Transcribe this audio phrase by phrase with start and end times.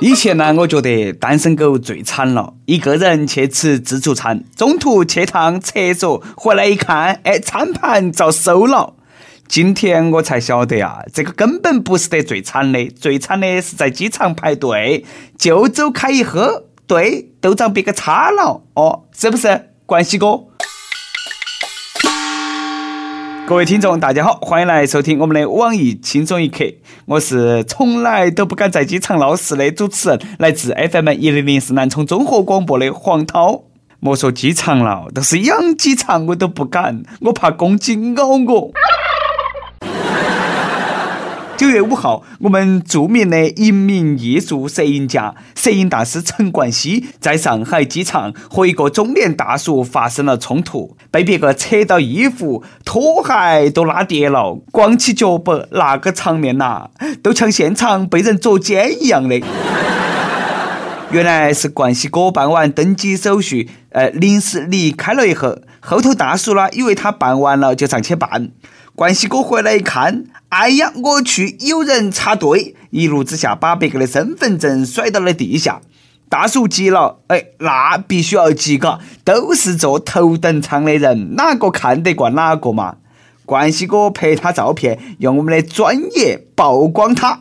[0.00, 8.94] 以前呢，我觉得单身狗最惨了，一个人去吃自助餐，中途去趟厕所，回来一看，哎，餐盘遭收了。
[9.46, 15.04] 今天我才晓得啊，这个根本不是得最惨的，最惨的是在机场排队，
[15.36, 19.70] 就走开一喝，对，都遭别个擦了，哦，是不是？
[19.86, 20.49] 冠希哥。
[23.50, 26.64] 各位听众，大家好，欢迎来收听我们的网易轻松一刻。
[27.04, 33.62] 我是从来都不敢在机场闹事的主持人，来自 FM 一零零四南充综合广播的黄涛。
[33.98, 38.70] 莫说机场了，都是养鸡场我都不敢，我怕公鸡咬我。
[41.60, 56.88] 九月五号，我们著名的一名艺术摄影家、摄影大师陈冠希在上海机场和一个中年大叔发生了冲突，被别个扯到衣服、拖鞋都拉跌了，光起脚板，那个场面呐，
[57.22, 59.38] 都像现场被人捉奸一样的。
[61.12, 68.48] 原来是冠希哥办完登机手续，呃，临时离开了以后，后头大叔呢，以为他办完了就上去办。
[69.00, 72.76] 冠希哥回来一看，哎呀，我去，有人插队！
[72.90, 75.80] 一怒之下，把别个的身份证甩到了地下。
[76.28, 82.96] 大叔急了，哎，那必须要急嘎，都是坐头等舱的人，哪个看得惯哪个嘛？
[83.46, 87.40] 冠希哥拍他照片，用我们的专业曝光他。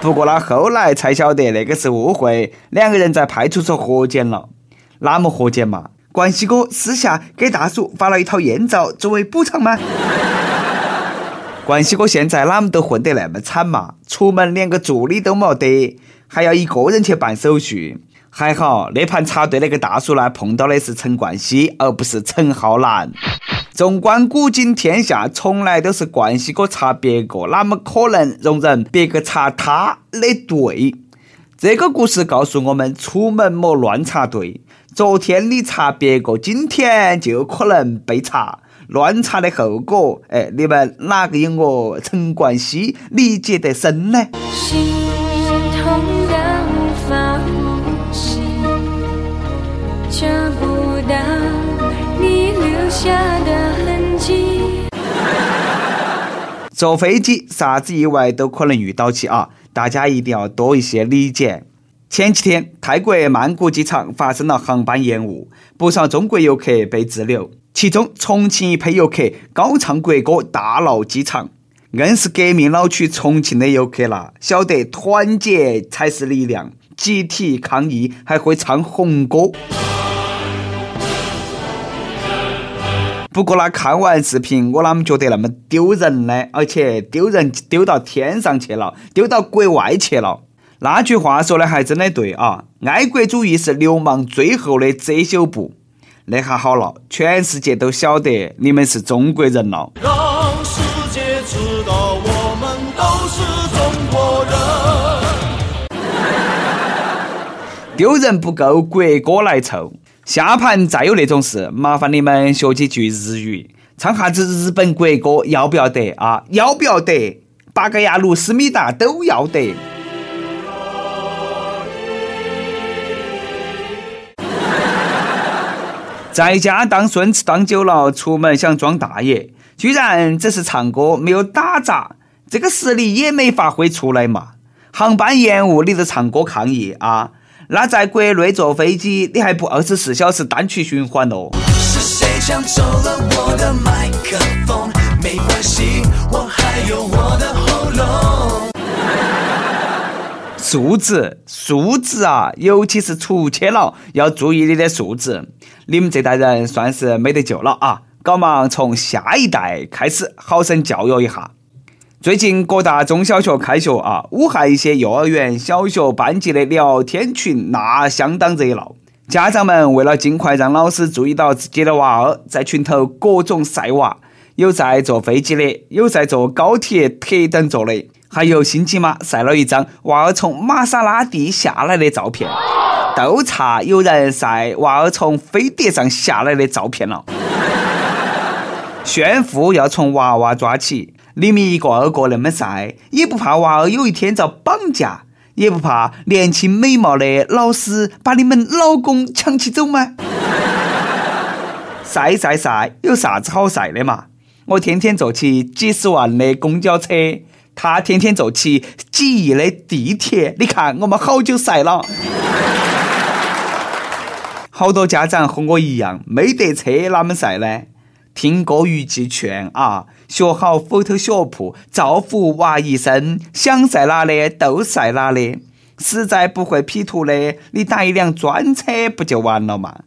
[0.00, 4.48] 不过呢，后来才晓得那个是误会，两个人在派出所和解了。
[4.98, 5.90] 哪么和解嘛？
[6.18, 9.78] 冠希哥私下给大叔发了一套艳照作为补偿吗？
[11.64, 13.94] 冠希哥现在哪么都混得那么惨嘛？
[14.04, 18.02] 出门连个助理都没得，还要一个人去办手续。
[18.30, 23.12] 还好那盘插队那个大叔呢，碰到的是陈冠希，而不是陈浩南。
[23.70, 30.96] 纵观古今天下，从来都是冠希哥插别个，哪么可能容忍别个插他的队？
[31.56, 34.60] 这个故事告诉我们：出门莫乱插队。
[34.98, 38.58] 昨天你查别个，今天就可能被查。
[38.88, 44.26] 乱查的后果，哎，你们哪个有我陈冠希理解得深呢？
[44.50, 44.92] 心
[45.70, 46.34] 痛的
[46.66, 48.40] 无法呼吸，
[50.10, 50.26] 找
[50.58, 50.66] 不
[51.08, 51.14] 到
[52.18, 53.52] 你留下的
[53.86, 54.58] 痕迹。
[56.74, 59.50] 坐飞机啥子意外都可能遇到起啊！
[59.72, 61.62] 大家一定要多一些理解。
[62.10, 67.50] 前几天，泰国曼谷机场发生了航班延误，不少中国游客被滞留。
[67.74, 71.50] 其中，重庆一批游客高唱国歌，大闹机场，
[71.92, 79.52] 硬是革命老区重庆的游客啦，晓得团结才是力量，集体抗议还会唱红歌。
[83.30, 86.46] 不过呢，看完视频，我哪么觉得那么丢人呢？
[86.52, 90.40] 而且丢人丢到天上去了，丢到国外去了。
[90.80, 92.62] 那句话说的还真的对啊！
[92.86, 95.72] 爱国主义是流氓最后的遮羞布。
[96.26, 99.90] 那下好了，全世界都晓得你们是中国人了。
[100.00, 100.80] 让世
[101.10, 103.42] 界知道我们都是
[103.74, 103.80] 中
[104.12, 104.52] 国人。
[107.96, 109.92] 丢人不够，国歌来凑。
[110.24, 116.44] 下盘再有那种事，麻烦你们学几句日语，唱下子日本国歌，要不要得啊？
[116.50, 117.42] 要不要得？
[117.74, 119.74] 八格牙路、思密达都要得。
[126.38, 132.12] 在家当孙子当久了，出门想装大爷，居然只是唱歌没有打杂，
[132.48, 134.50] 这个实力也没发挥出来嘛！
[134.92, 137.32] 航班延误你都唱歌抗议啊？
[137.70, 141.50] 那在国内坐飞机你还不二十四小时单曲循环哦？
[141.76, 144.88] 是谁抢走了我的麦克风？
[145.20, 148.70] 没关系，我还有我的喉咙。
[150.56, 152.52] 素质，素质啊！
[152.58, 155.48] 尤其是出去了，要注意你的素质。
[155.90, 158.02] 你们这代人算是没得救了啊！
[158.22, 161.52] 赶忙从下一代开始好生教育一下。
[162.20, 168.96] 最近各大中小学开学啊，武汉一些幼儿园、小学班级的聊天群那相当热闹。
[169.28, 174.18] 家长们为了尽快让老师注意到自己的娃儿，在群头各种晒娃，
[174.58, 182.50] 有在坐飞机的，有在坐高铁特等座的，还有星期妈晒了一张娃儿从玛莎拉蒂下来的照片。
[183.14, 187.24] 都差有人晒娃儿从飞碟上下来的照片了，
[189.04, 191.14] 炫富要从娃娃抓起。
[191.34, 195.22] 你们一个二个那么晒，也不怕娃儿有一天遭绑架，
[195.54, 200.14] 也不怕年轻美貌的老师把你们老公抢起走吗？
[202.02, 204.24] 晒晒晒，有啥子好晒的嘛？
[204.68, 207.08] 我天天坐起几十万的公交车，
[207.74, 212.04] 他天天坐起几亿的地铁，你看我们好久晒了。
[214.68, 217.84] 好多家长和我一样，没得车哪么晒呢？
[218.34, 225.60] 听过余记劝啊，学好 Photoshop，造福娃一生，想晒哪里都晒哪里。
[225.98, 230.00] 实在不会 P 图的，你打一辆专车不就完了吗？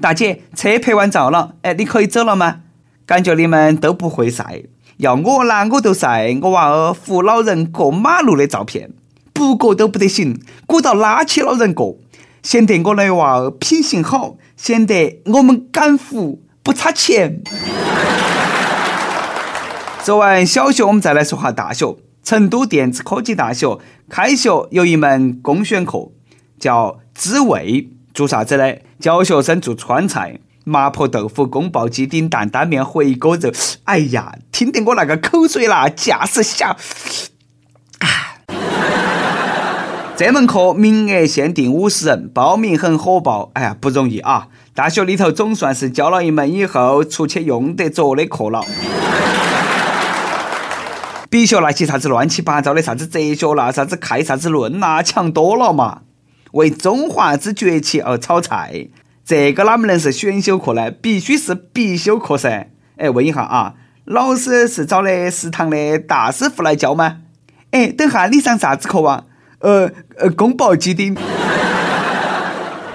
[0.00, 2.60] 大姐，车拍完照了，哎，你可以走了吗？
[3.08, 4.64] 感觉你们都不会晒。
[4.98, 8.90] 要我拿我都晒我娃儿扶老人过马路的照片，
[9.32, 11.96] 不过都不得行，鼓到拉起老人过，
[12.42, 17.40] 显得我的娃儿品行好，显得我们敢扶不差钱。
[20.04, 21.96] 说完小学，我们再来说下大学。
[22.22, 23.78] 成都电子科技大学
[24.10, 26.10] 开学有一门公选课，
[26.60, 28.74] 叫滋味，做啥子呢？
[29.00, 30.38] 教学生做川菜。
[30.68, 33.50] 麻婆豆腐、宫保鸡丁、担担面、回锅肉，
[33.84, 36.76] 哎呀，听得我那个口水啦，架势小。
[40.16, 43.50] 这门课名额限定五十人，报名很火爆。
[43.54, 44.48] 哎呀，不容易啊！
[44.74, 48.64] 大学里头总算是教了一门以后出去用得着的课了。
[51.30, 56.02] 比学那些啥子乱七八糟的啥子哲学啦、啥子开啥子论啦，强多了嘛。
[56.52, 58.88] 为中华之崛起而炒菜。
[59.28, 60.90] 这个哪么能是选修课呢？
[60.90, 62.68] 必须是必修课噻！
[62.96, 63.74] 哎，问一下啊，
[64.06, 67.18] 老师是找的食堂的大师傅来教吗？
[67.72, 69.24] 哎，等下你上啥子课啊？
[69.58, 71.14] 呃呃，宫保鸡丁。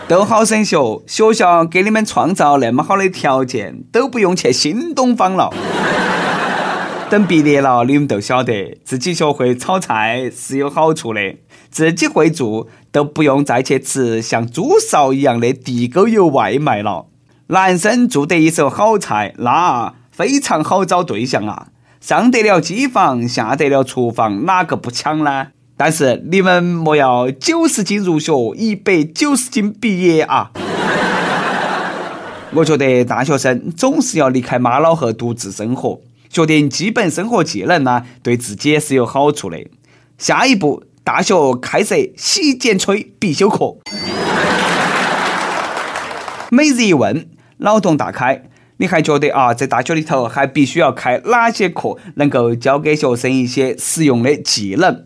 [0.08, 5.54] 都好生学，学校给你们创造那么好的条件，都不用去新东方了。
[7.14, 11.22] 等毕业了，你们都晓得自己学会炒菜是有好处的。
[11.70, 17.06] 自己会做，都不用再去吃像猪烧一样的地沟油外卖了。
[17.50, 21.68] 男生做得一手好菜，那非常好找对象啊！
[22.02, 25.50] 上得了机房，下得了厨房，哪个不抢呢？
[25.78, 30.50] 但是你们莫要九十斤入学，一百九十斤毕业啊！
[32.56, 36.02] 我觉得大学生总是要离开妈老汉独自生活。
[36.34, 39.58] 决定基本生活技能呢，对自己也是有好处的。
[40.18, 43.78] 下一步，大学开设洗剪吹必修课。
[46.50, 48.46] 每日一问，脑洞大开。
[48.78, 55.06] 你还觉得啊，在大学里头还必须要开哪些课，能够教给学生一些实用的技能？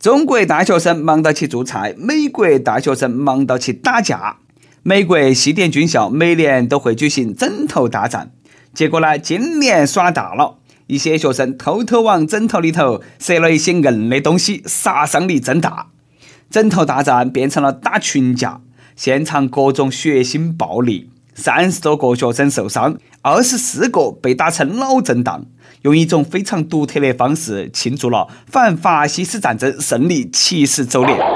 [0.00, 4.38] 中国大学生忙到去做菜，美国大学生忙到去打架。
[4.82, 8.32] 美国西点军校每年都会举行枕头大战。
[8.74, 15.88] 结果呢，今年耍大了，一些学生偷偷往枕头里头塞了一些硬的东西，杀伤力增大。
[16.50, 18.60] 枕头大战变成了打群架，
[18.96, 25.44] 现场各种血腥暴力，三十多个学生受伤，二十四个被打成脑震荡，
[25.82, 31.18] 用一种非常独特的方式庆祝了反法西斯战争胜利七十周年。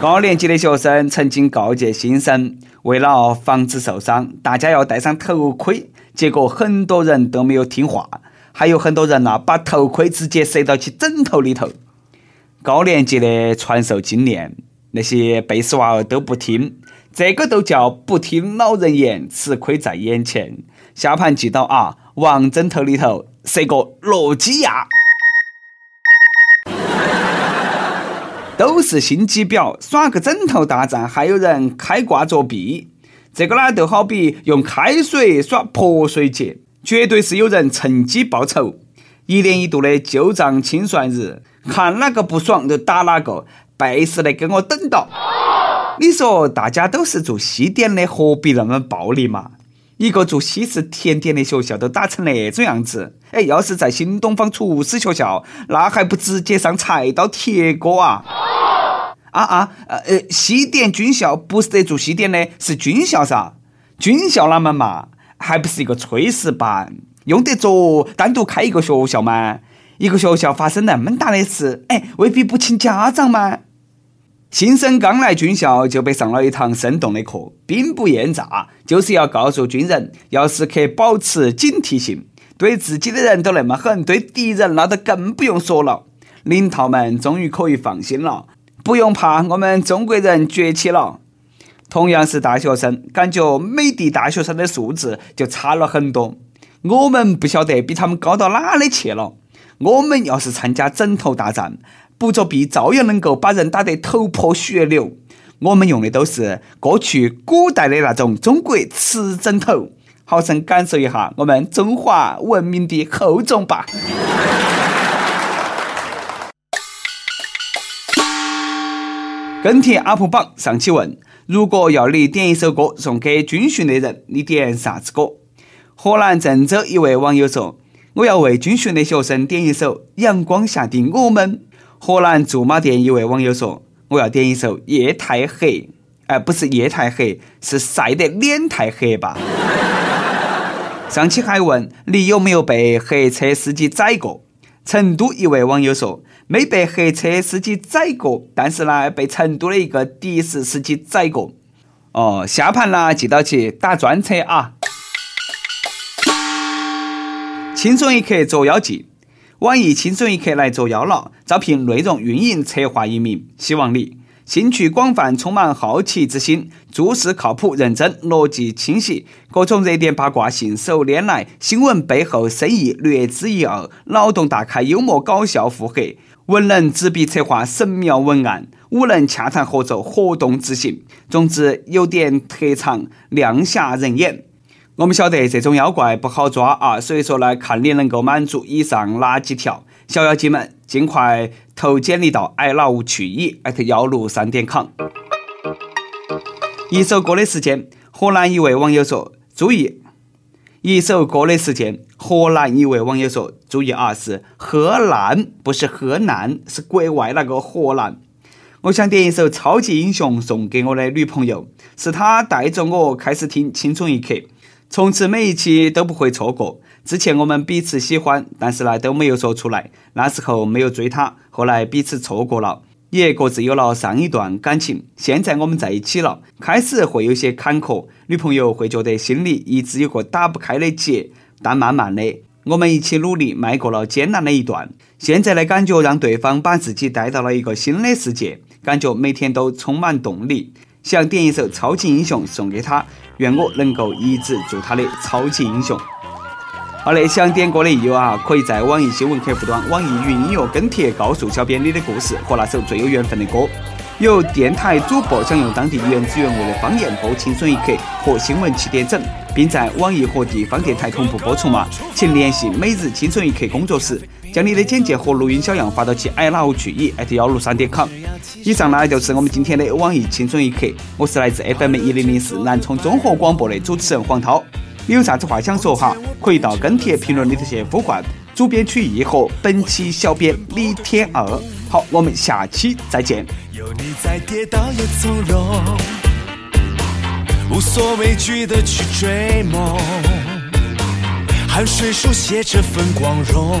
[0.00, 5.90] 高年级的学生曾经告诫新生，为了防止受伤，大家要戴上头盔。
[6.14, 8.08] 结果很多人都没有听话，
[8.52, 11.70] 还有很多人呐，把头盔直接塞到起枕头里头。
[12.62, 14.56] 高年级的传授经验，
[14.90, 16.76] 那些背时娃儿都不听，
[17.12, 20.58] 这个都叫不听老人言，吃亏在眼前。
[20.94, 24.86] 下盘记到啊，往枕头里头塞个诺基亚。
[28.62, 32.92] 都是心机婊，耍个枕头大战，还有人开挂作弊。
[33.34, 38.76] 这个呢，就好比用开水耍泼水节，绝对是有人趁机报仇。
[39.26, 45.08] 一年一度的旧账清算日，看哪个不爽就打哪个，背时的给我等到。
[45.98, 49.50] 你说大家都是做西点的，何必那么暴力嘛？
[50.02, 58.24] 一个做西式甜点的学校都打成那种样子，哎，要是在新东方厨师学校，那还不直接上菜刀铁锅啊？
[59.30, 63.54] 啊啊，呃呃，西点军校不是得做西点的，是军校噻。
[64.00, 65.06] 军校哪么嘛，
[65.38, 66.92] 还不是一个炊事班，
[67.26, 69.60] 用得着单独开一个学校吗？
[69.98, 73.58] 一个学校发生那么大的事，哎，未必不请家长吗？
[74.52, 82.26] 新生刚来军校就被上了一堂生动的课，兵不厌诈，就是要告诉军人要时刻保持警惕性。
[82.58, 86.04] 对自己的人都那么狠，对敌人那都更不用说了。
[86.42, 88.44] 领导们终于可以放心了。
[88.84, 91.20] 不用怕，我们中国人崛起了。
[91.88, 96.36] 同样是大学生，感觉美的大学生的素质就差了很多。
[96.82, 99.32] 我们不晓得比他们高到哪里去了。
[99.78, 101.78] 我们要是参加枕头大战，
[102.22, 105.16] 不作弊照样能够把人打得头破血流。
[105.58, 109.88] 我们用的都是过去古代的那种中国瓷枕头，
[110.24, 113.86] 好生感受一下我们中华文明的厚重吧。
[119.64, 125.32] 跟帖 UP 榜上期问：如果要你点一首歌送给军训的人，你点啥子歌？
[125.96, 127.80] 河南郑州一位网友说
[128.14, 131.54] ：“我要为军训的学生点一首《阳光下的我们》。”
[132.04, 133.80] 河南驻马店一位网友说
[134.10, 135.82] ：“我要点一首《夜太黑》。”
[136.26, 139.38] 哎，不是夜太黑，是晒得脸太黑吧？
[141.08, 144.42] 上期还问你有没有被黑车司机宰过？
[144.84, 146.24] 成都一位网友说。
[146.48, 151.52] 没被黑车司机宰过，但是呢，被成都的一个的士司机宰过。
[152.10, 154.72] 哦，下盘呢记到起打专车啊！
[157.76, 159.06] 轻松一刻捉妖记，
[159.62, 176.18] 网易轻松一刻来捉妖了，招聘内容运营策划一名，希望你兴趣广泛，充满好奇之心，做事靠谱认真，逻辑清晰，各种热点八卦信手拈来，新闻背后深意略知一二，脑洞大开，幽默搞笑，腹黑。
[176.46, 181.04] 文能执笔策划神妙文案，武能洽谈合作活动执行。
[181.30, 184.42] 总之有点特长，亮瞎人眼。
[184.96, 189.84] 我们晓得这种妖怪不好抓啊，所以说呢，看你能够满足以上哪几条。
[190.06, 194.88] 小妖精们，尽快投简历到 i love 去乙艾特幺六三点 com。
[196.90, 200.02] 一首歌的时间，河南一位网友说：“注意。”
[200.82, 208.20] 一首歌的时间，河南一位网友说：“注意啊，是河南，不是河南，是国外那个河南。”
[208.82, 214.34] 我想点一首《超级英雄》送给我的女朋友，是她带着我开始听《青春一刻》，
[214.92, 216.78] 从此每一期都不会错过。
[217.02, 222.82] 之前我们彼此喜欢，但是呢都没有说出来，那时候没有追她，后来彼此错过了。
[223.08, 226.42] 也各自有了上一段感情，现在我们在一起了。
[226.60, 231.30] 开始会有些坎坷，女朋友会觉得心里一直有个打不开的结，
[231.62, 234.90] 但慢慢的，我们一起努力迈过了艰难的一段。
[235.18, 240.74] 现在的感觉让对方把自己带到了一个新的世界，感觉每天都充满动力。
[241.02, 243.04] 想点一首《超级英雄》送给他，
[243.38, 245.98] 愿我能够一直做他的超级英雄。
[247.04, 253.68] 好嘞，想点歌的益友啊，可以在网易新闻客户端、网易云音乐跟帖告诉小编你的故事和那首最有缘分的歌。
[254.18, 257.92] 有电台主播想用当地原汁原味的方言播《青春一刻》
[258.24, 259.20] 和新闻七点整，
[259.52, 261.88] 并在网易和地方电台同步播出吗？
[262.14, 264.20] 请联系每日青春一刻工作室，
[264.52, 268.06] 将你的简介和录音小样发到其 i love 去一艾特幺六三点 com。
[268.62, 274.62] 以上呢就是我们今天的网易青春一刻，我是来自 FM 一零零四南充综合广播的主持人黄涛。
[275.06, 276.14] 你有啥子话想说哈？
[276.40, 278.22] 可以到跟帖评论里头去呼唤
[278.54, 281.44] 主编曲艺和本期小编李天二。
[281.88, 283.44] 好，我们下期再见。
[283.72, 285.82] 有你在，跌倒也从容，
[287.70, 289.98] 无所畏惧的去追梦，
[291.66, 293.80] 汗水书写这份光荣。